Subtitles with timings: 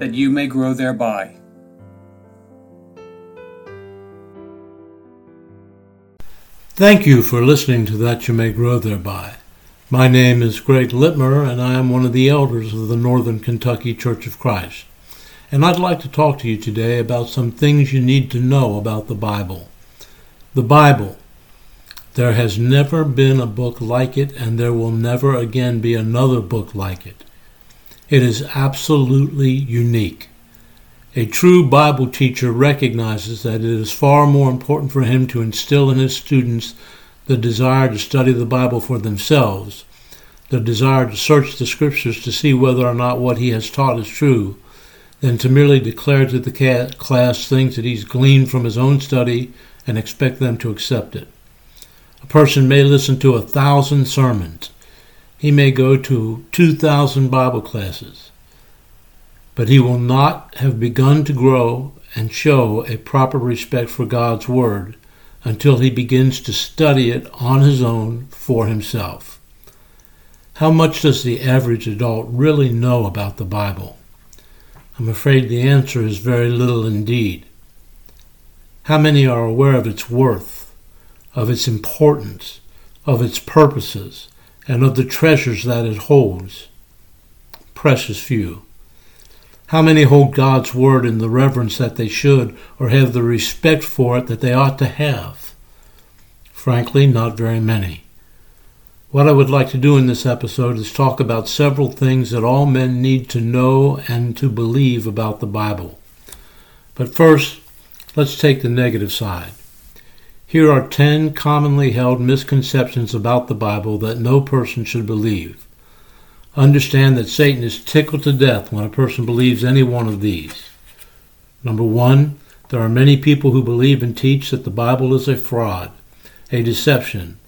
[0.00, 1.36] that you may grow thereby.
[6.70, 9.34] Thank you for listening to That You May Grow Thereby.
[9.90, 13.40] My name is Greg Litmer, and I am one of the elders of the Northern
[13.40, 14.86] Kentucky Church of Christ.
[15.52, 18.78] And I'd like to talk to you today about some things you need to know
[18.78, 19.68] about the Bible.
[20.54, 21.18] The Bible.
[22.14, 26.40] There has never been a book like it, and there will never again be another
[26.40, 27.22] book like it.
[28.10, 30.30] It is absolutely unique.
[31.14, 35.92] A true Bible teacher recognizes that it is far more important for him to instill
[35.92, 36.74] in his students
[37.26, 39.84] the desire to study the Bible for themselves,
[40.48, 44.00] the desire to search the Scriptures to see whether or not what he has taught
[44.00, 44.56] is true,
[45.20, 49.52] than to merely declare to the class things that he's gleaned from his own study
[49.86, 51.28] and expect them to accept it.
[52.24, 54.70] A person may listen to a thousand sermons
[55.40, 58.30] he may go to 2,000 Bible classes,
[59.54, 64.50] but he will not have begun to grow and show a proper respect for God's
[64.50, 64.96] Word
[65.42, 69.40] until he begins to study it on his own for himself.
[70.56, 73.96] How much does the average adult really know about the Bible?
[74.98, 77.46] I'm afraid the answer is very little indeed.
[78.82, 80.70] How many are aware of its worth,
[81.34, 82.60] of its importance,
[83.06, 84.28] of its purposes,
[84.66, 86.68] and of the treasures that it holds.
[87.74, 88.62] Precious few.
[89.68, 93.84] How many hold God's word in the reverence that they should, or have the respect
[93.84, 95.54] for it that they ought to have?
[96.52, 98.02] Frankly, not very many.
[99.12, 102.44] What I would like to do in this episode is talk about several things that
[102.44, 105.98] all men need to know and to believe about the Bible.
[106.94, 107.60] But first,
[108.14, 109.52] let's take the negative side.
[110.50, 115.64] Here are ten commonly held misconceptions about the Bible that no person should believe.
[116.56, 120.68] Understand that Satan is tickled to death when a person believes any one of these.
[121.62, 122.40] Number one,
[122.70, 125.92] there are many people who believe and teach that the Bible is a fraud,
[126.50, 127.38] a deception,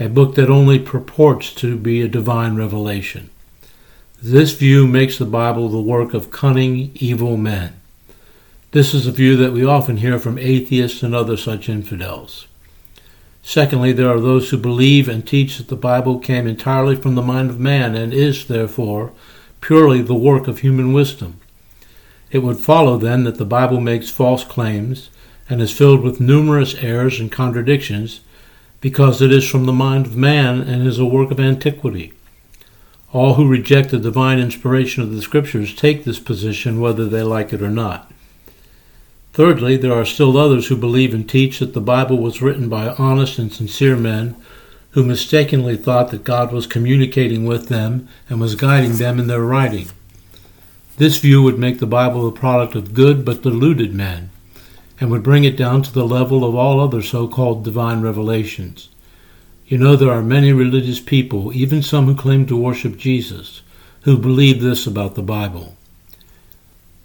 [0.00, 3.30] a book that only purports to be a divine revelation.
[4.20, 7.77] This view makes the Bible the work of cunning, evil men.
[8.70, 12.48] This is a view that we often hear from atheists and other such infidels.
[13.42, 17.22] Secondly, there are those who believe and teach that the Bible came entirely from the
[17.22, 19.12] mind of man and is, therefore,
[19.62, 21.40] purely the work of human wisdom.
[22.30, 25.08] It would follow, then, that the Bible makes false claims
[25.48, 28.20] and is filled with numerous errors and contradictions
[28.82, 32.12] because it is from the mind of man and is a work of antiquity.
[33.14, 37.54] All who reject the divine inspiration of the Scriptures take this position whether they like
[37.54, 38.12] it or not.
[39.38, 42.88] Thirdly, there are still others who believe and teach that the Bible was written by
[42.98, 44.34] honest and sincere men
[44.90, 49.42] who mistakenly thought that God was communicating with them and was guiding them in their
[49.42, 49.90] writing.
[50.96, 54.30] This view would make the Bible the product of good but deluded men
[55.00, 58.88] and would bring it down to the level of all other so called divine revelations.
[59.68, 63.62] You know, there are many religious people, even some who claim to worship Jesus,
[64.00, 65.76] who believe this about the Bible.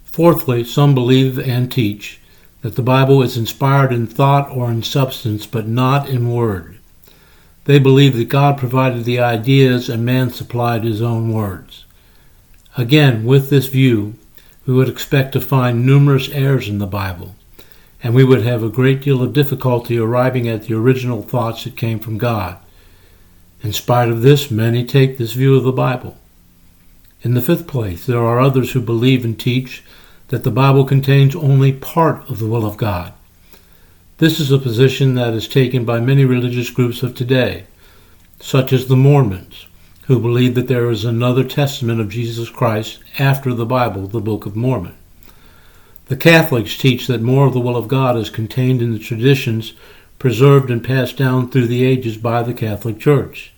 [0.06, 2.20] Fourthly, some believe and teach
[2.64, 6.78] that the Bible is inspired in thought or in substance, but not in word.
[7.66, 11.84] They believe that God provided the ideas and man supplied his own words.
[12.78, 14.14] Again, with this view,
[14.64, 17.34] we would expect to find numerous errors in the Bible,
[18.02, 21.76] and we would have a great deal of difficulty arriving at the original thoughts that
[21.76, 22.56] came from God.
[23.62, 26.16] In spite of this, many take this view of the Bible.
[27.20, 29.84] In the fifth place, there are others who believe and teach
[30.28, 33.12] that the Bible contains only part of the will of God.
[34.18, 37.64] This is a position that is taken by many religious groups of today,
[38.40, 39.66] such as the Mormons,
[40.06, 44.46] who believe that there is another testament of Jesus Christ after the Bible, the Book
[44.46, 44.94] of Mormon.
[46.06, 49.72] The Catholics teach that more of the will of God is contained in the traditions
[50.18, 53.52] preserved and passed down through the ages by the Catholic Church.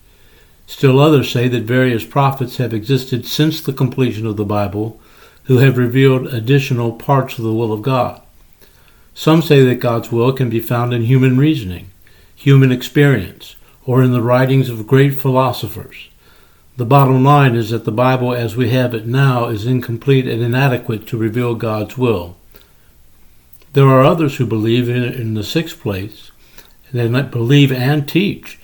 [0.67, 5.01] Still others say that various prophets have existed since the completion of the Bible
[5.47, 8.21] who have revealed additional parts of the will of God.
[9.15, 11.91] Some say that God's will can be found in human reasoning,
[12.35, 16.09] human experience, or in the writings of great philosophers.
[16.77, 20.43] The bottom line is that the Bible as we have it now is incomplete and
[20.43, 22.37] inadequate to reveal God's will.
[23.73, 26.31] There are others who believe in, in the sixth place,
[26.91, 28.59] and they believe and teach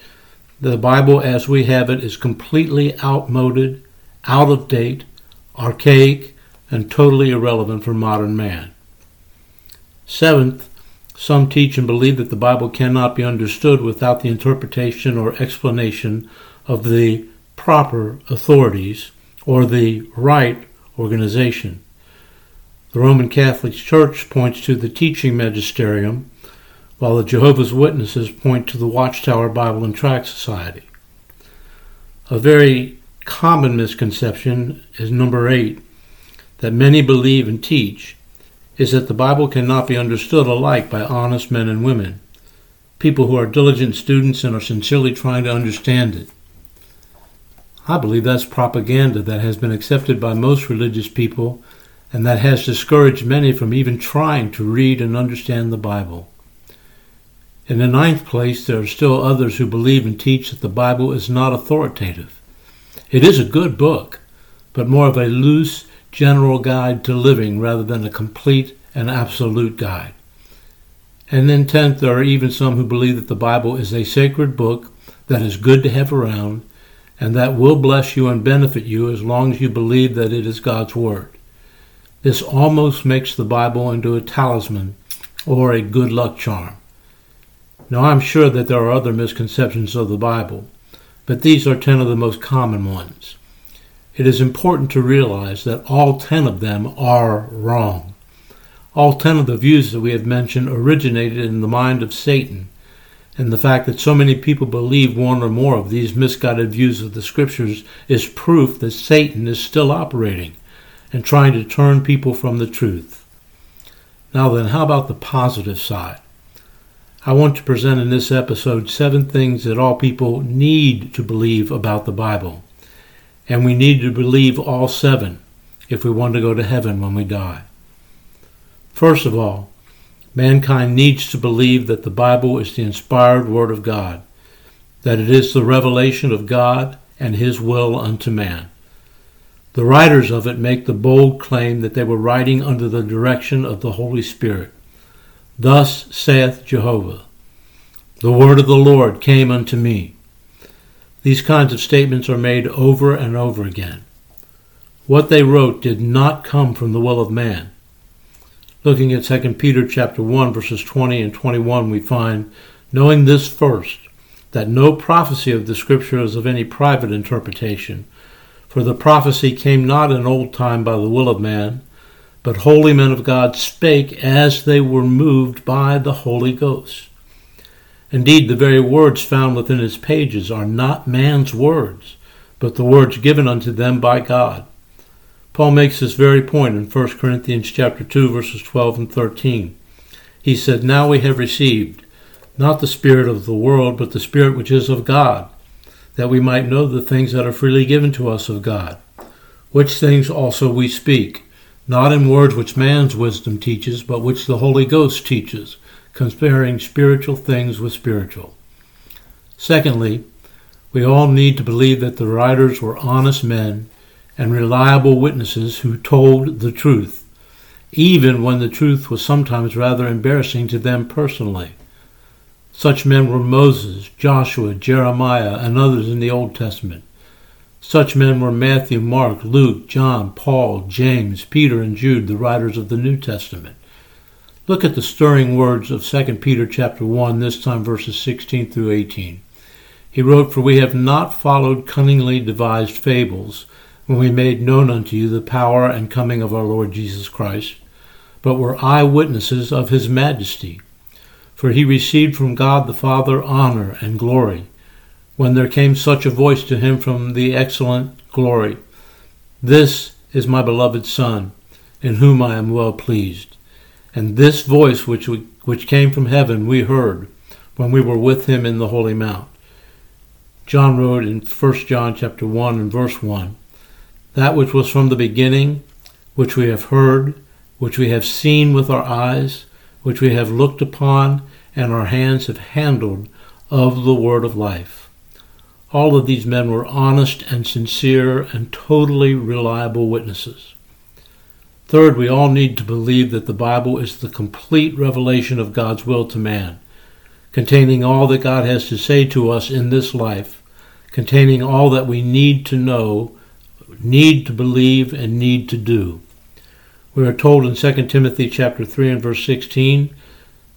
[0.60, 3.82] that the Bible as we have it is completely outmoded,
[4.26, 5.04] out of date,
[5.58, 6.31] archaic,
[6.72, 8.74] and totally irrelevant for modern man.
[10.06, 10.68] Seventh,
[11.14, 16.28] some teach and believe that the Bible cannot be understood without the interpretation or explanation
[16.66, 19.12] of the proper authorities
[19.44, 20.66] or the right
[20.98, 21.84] organization.
[22.92, 26.30] The Roman Catholic Church points to the teaching magisterium,
[26.98, 30.82] while the Jehovah's Witnesses point to the Watchtower Bible and Tract Society.
[32.30, 35.80] A very common misconception is number eight
[36.62, 38.16] that many believe and teach
[38.78, 42.20] is that the Bible cannot be understood alike by honest men and women,
[43.00, 46.30] people who are diligent students and are sincerely trying to understand it.
[47.88, 51.64] I believe that's propaganda that has been accepted by most religious people
[52.12, 56.30] and that has discouraged many from even trying to read and understand the Bible.
[57.66, 61.10] In the ninth place, there are still others who believe and teach that the Bible
[61.10, 62.40] is not authoritative.
[63.10, 64.20] It is a good book,
[64.72, 69.76] but more of a loose, general guide to living rather than a complete and absolute
[69.76, 70.14] guide.
[71.30, 74.54] And then, tenth, there are even some who believe that the Bible is a sacred
[74.56, 74.92] book
[75.28, 76.68] that is good to have around
[77.18, 80.46] and that will bless you and benefit you as long as you believe that it
[80.46, 81.30] is God's Word.
[82.22, 84.96] This almost makes the Bible into a talisman
[85.46, 86.76] or a good luck charm.
[87.88, 90.68] Now, I'm sure that there are other misconceptions of the Bible,
[91.24, 93.36] but these are ten of the most common ones.
[94.14, 98.14] It is important to realize that all ten of them are wrong.
[98.94, 102.68] All ten of the views that we have mentioned originated in the mind of Satan,
[103.38, 107.00] and the fact that so many people believe one or more of these misguided views
[107.00, 110.54] of the Scriptures is proof that Satan is still operating
[111.10, 113.24] and trying to turn people from the truth.
[114.34, 116.20] Now, then, how about the positive side?
[117.24, 121.70] I want to present in this episode seven things that all people need to believe
[121.70, 122.62] about the Bible.
[123.48, 125.40] And we need to believe all seven
[125.88, 127.64] if we want to go to heaven when we die.
[128.92, 129.70] First of all,
[130.34, 134.22] mankind needs to believe that the Bible is the inspired Word of God,
[135.02, 138.70] that it is the revelation of God and His will unto man.
[139.74, 143.64] The writers of it make the bold claim that they were writing under the direction
[143.64, 144.72] of the Holy Spirit.
[145.58, 147.22] Thus saith Jehovah,
[148.20, 150.14] The word of the Lord came unto me.
[151.22, 154.04] These kinds of statements are made over and over again.
[155.06, 157.72] What they wrote did not come from the will of man.
[158.84, 162.52] Looking at 2 Peter chapter 1 verses 20 and 21 we find
[162.90, 163.98] knowing this first
[164.50, 168.04] that no prophecy of the scripture is of any private interpretation
[168.68, 171.82] for the prophecy came not in old time by the will of man
[172.42, 177.08] but holy men of God spake as they were moved by the Holy Ghost.
[178.12, 182.16] Indeed, the very words found within its pages are not man's words,
[182.58, 184.64] but the words given unto them by God.
[185.54, 189.74] Paul makes this very point in 1 Corinthians chapter 2 verses 12 and 13.
[190.42, 192.04] He said, "Now we have received
[192.58, 195.48] not the spirit of the world, but the spirit which is of God,
[196.16, 198.98] that we might know the things that are freely given to us of God,
[199.70, 201.44] which things also we speak."
[201.88, 205.76] not in words which man's wisdom teaches, but which the Holy Ghost teaches,
[206.12, 208.54] comparing spiritual things with spiritual.
[209.56, 210.24] Secondly,
[210.92, 213.88] we all need to believe that the writers were honest men
[214.36, 217.24] and reliable witnesses who told the truth,
[217.92, 221.72] even when the truth was sometimes rather embarrassing to them personally.
[222.72, 227.04] Such men were Moses, Joshua, Jeremiah, and others in the Old Testament.
[227.80, 232.88] Such men were Matthew, Mark, Luke, John, Paul, James, Peter, and Jude, the writers of
[232.88, 233.76] the New Testament.
[234.68, 238.92] Look at the stirring words of 2 Peter chapter 1, this time verses 16 through
[238.92, 239.42] 18.
[240.08, 243.66] He wrote, For we have not followed cunningly devised fables,
[244.06, 247.74] when we made known unto you the power and coming of our Lord Jesus Christ,
[248.40, 250.80] but were eyewitnesses of his majesty.
[251.56, 254.66] For he received from God the Father honor and glory
[255.36, 258.76] when there came such a voice to him from the excellent glory
[259.60, 261.50] This is my beloved Son,
[262.00, 263.56] in whom I am well pleased.
[264.14, 267.28] And this voice which, we, which came from heaven we heard
[267.76, 269.48] when we were with him in the holy mount.
[270.66, 273.56] John wrote in 1 John chapter 1 and verse 1,
[274.34, 275.82] That which was from the beginning,
[276.34, 277.34] which we have heard,
[277.78, 279.64] which we have seen with our eyes,
[280.02, 281.42] which we have looked upon,
[281.74, 283.28] and our hands have handled
[283.70, 285.10] of the word of life.
[285.92, 290.74] All of these men were honest and sincere and totally reliable witnesses.
[291.92, 296.06] Third, we all need to believe that the Bible is the complete revelation of God's
[296.06, 296.80] will to man,
[297.52, 300.62] containing all that God has to say to us in this life,
[301.08, 303.36] containing all that we need to know,
[304.00, 306.22] need to believe, and need to do.
[307.14, 310.14] We are told in 2 Timothy chapter 3 and verse 16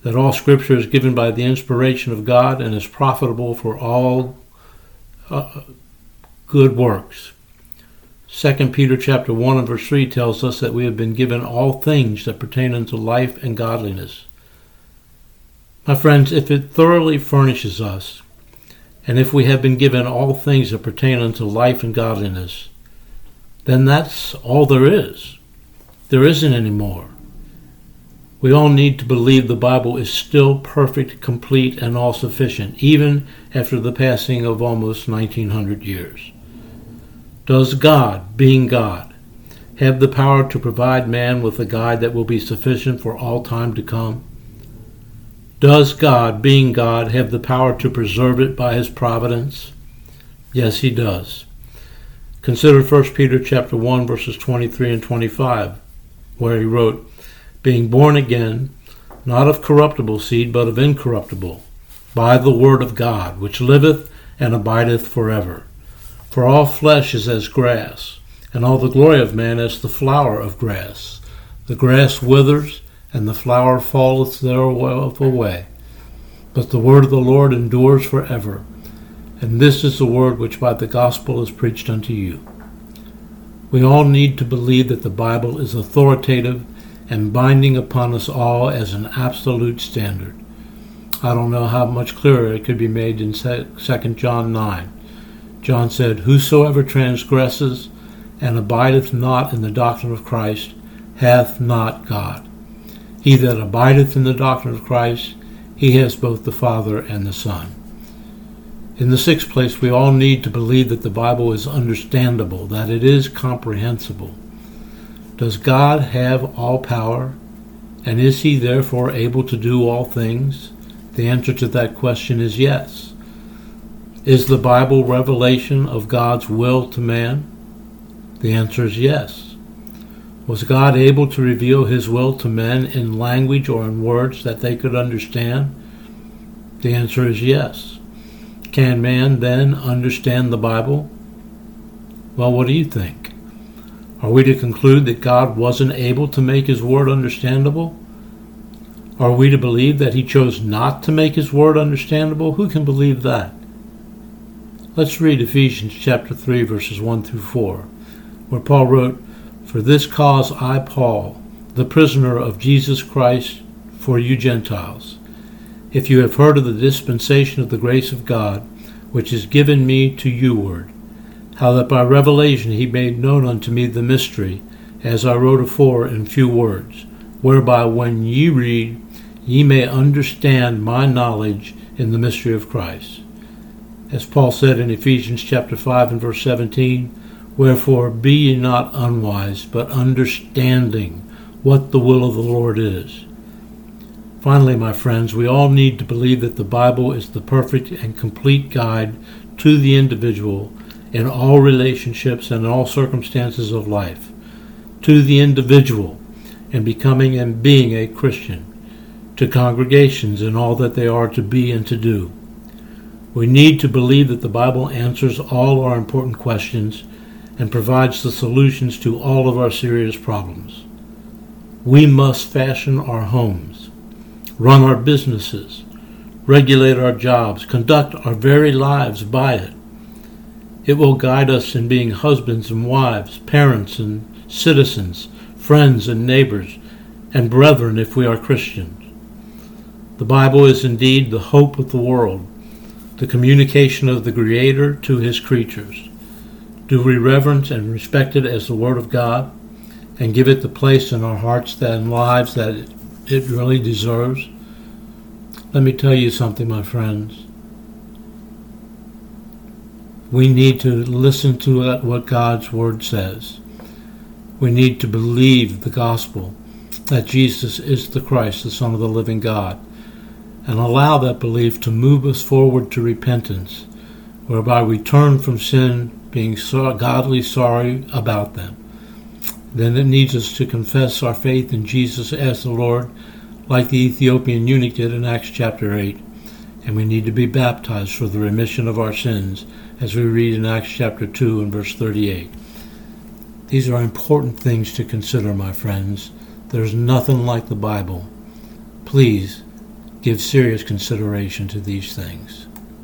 [0.02, 4.38] that all scripture is given by the inspiration of God and is profitable for all
[5.30, 5.62] uh,
[6.46, 7.32] good works.
[8.38, 11.72] 2 Peter chapter 1 and verse 3 tells us that we have been given all
[11.72, 14.26] things that pertain unto life and godliness.
[15.88, 18.22] My friends, if it thoroughly furnishes us,
[19.08, 22.68] and if we have been given all things that pertain unto life and godliness,
[23.64, 25.38] then that's all there is.
[26.10, 27.12] There isn't any more.
[28.42, 33.28] We all need to believe the Bible is still perfect, complete, and all sufficient, even
[33.54, 36.34] after the passing of almost 1900 years.
[37.46, 39.14] Does God, being God,
[39.78, 43.44] have the power to provide man with a guide that will be sufficient for all
[43.44, 44.24] time to come?
[45.60, 49.74] Does God, being God, have the power to preserve it by his providence?
[50.54, 51.46] Yes, he does.
[52.42, 55.80] Consider 1 Peter chapter 1 verses 23 and 25
[56.38, 57.10] where he wrote,
[57.62, 58.70] Being born again,
[59.24, 61.64] not of corruptible seed, but of incorruptible,
[62.14, 65.66] by the word of God, which liveth and abideth forever.
[66.36, 68.20] For all flesh is as grass,
[68.52, 71.22] and all the glory of man as the flower of grass.
[71.68, 72.82] The grass withers,
[73.14, 75.68] and the flower falleth thereof away.
[76.54, 78.66] But the word of the Lord endures forever.
[79.40, 82.46] And this is the word which by the gospel is preached unto you.
[83.72, 86.66] We all need to believe that the Bible is authoritative
[87.10, 90.36] and binding upon us all as an absolute standard.
[91.24, 94.95] I don't know how much clearer it could be made in 2 John 9.
[95.66, 97.90] John said, Whosoever transgresses
[98.40, 100.76] and abideth not in the doctrine of Christ
[101.16, 102.48] hath not God.
[103.24, 105.34] He that abideth in the doctrine of Christ,
[105.76, 107.74] he has both the Father and the Son.
[108.98, 112.92] In the sixth place, we all need to believe that the Bible is understandable, that
[112.92, 114.36] it is comprehensible.
[115.36, 117.34] Does God have all power?
[118.06, 120.72] And is he therefore able to do all things?
[121.14, 123.15] The answer to that question is yes.
[124.26, 127.46] Is the Bible revelation of God's will to man?
[128.40, 129.56] The answer is yes.
[130.48, 134.62] Was God able to reveal his will to men in language or in words that
[134.62, 135.76] they could understand?
[136.80, 138.00] The answer is yes.
[138.72, 141.08] Can man then understand the Bible?
[142.36, 143.32] Well, what do you think?
[144.24, 147.96] Are we to conclude that God wasn't able to make his word understandable?
[149.20, 152.54] Are we to believe that he chose not to make his word understandable?
[152.54, 153.54] Who can believe that?
[154.98, 157.84] Let's read Ephesians chapter 3 verses 1 through 4,
[158.48, 159.22] where Paul wrote,
[159.66, 161.42] "For this cause I Paul,
[161.76, 163.60] the prisoner of Jesus Christ
[164.00, 165.18] for you Gentiles,
[165.92, 168.62] if you have heard of the dispensation of the grace of God,
[169.12, 170.86] which is given me to you ward,
[171.56, 174.62] how that by revelation he made known unto me the mystery,
[175.04, 177.06] as I wrote afore in few words,
[177.42, 178.96] whereby when ye read,
[179.46, 183.20] ye may understand my knowledge in the mystery of Christ.
[184.12, 187.12] As Paul said in Ephesians chapter 5 and verse 17,
[187.58, 191.22] Wherefore be ye not unwise, but understanding
[191.64, 193.26] what the will of the Lord is.
[194.42, 198.16] Finally, my friends, we all need to believe that the Bible is the perfect and
[198.16, 199.16] complete guide
[199.58, 200.72] to the individual
[201.12, 204.30] in all relationships and in all circumstances of life.
[205.02, 206.20] To the individual
[206.72, 208.72] in becoming and being a Christian.
[209.38, 212.32] To congregations in all that they are to be and to do.
[213.36, 217.04] We need to believe that the Bible answers all our important questions
[217.60, 220.86] and provides the solutions to all of our serious problems.
[221.84, 223.86] We must fashion our homes
[224.58, 225.84] run our businesses,
[226.46, 229.74] regulate our jobs, conduct our very lives by it.
[230.86, 235.28] It will guide us in being husbands and wives, parents and citizens,
[235.58, 236.78] friends and neighbors,
[237.34, 239.02] and brethren if we are Christians.
[240.18, 242.48] The Bible is indeed the hope of the world,
[243.18, 246.10] the communication of the Creator to His creatures.
[246.88, 249.52] Do we reverence and respect it as the Word of God
[250.20, 252.90] and give it the place in our hearts and lives that
[253.28, 254.50] it really deserves?
[255.74, 257.46] Let me tell you something, my friends.
[260.32, 263.60] We need to listen to what God's Word says.
[264.60, 266.54] We need to believe the gospel
[267.06, 269.80] that Jesus is the Christ, the Son of the living God,
[270.68, 273.86] and allow that belief to move us forward to repentance,
[274.48, 278.76] whereby we turn from sin, being so godly sorry about them.
[279.74, 283.10] Then it needs us to confess our faith in Jesus as the Lord,
[283.68, 286.18] like the Ethiopian eunuch did in Acts chapter 8.
[286.86, 289.66] And we need to be baptized for the remission of our sins,
[290.00, 292.50] as we read in Acts chapter 2 and verse 38.
[293.68, 296.32] These are important things to consider, my friends.
[296.70, 298.28] There's nothing like the Bible.
[299.04, 299.64] Please
[300.26, 302.66] give serious consideration to these things.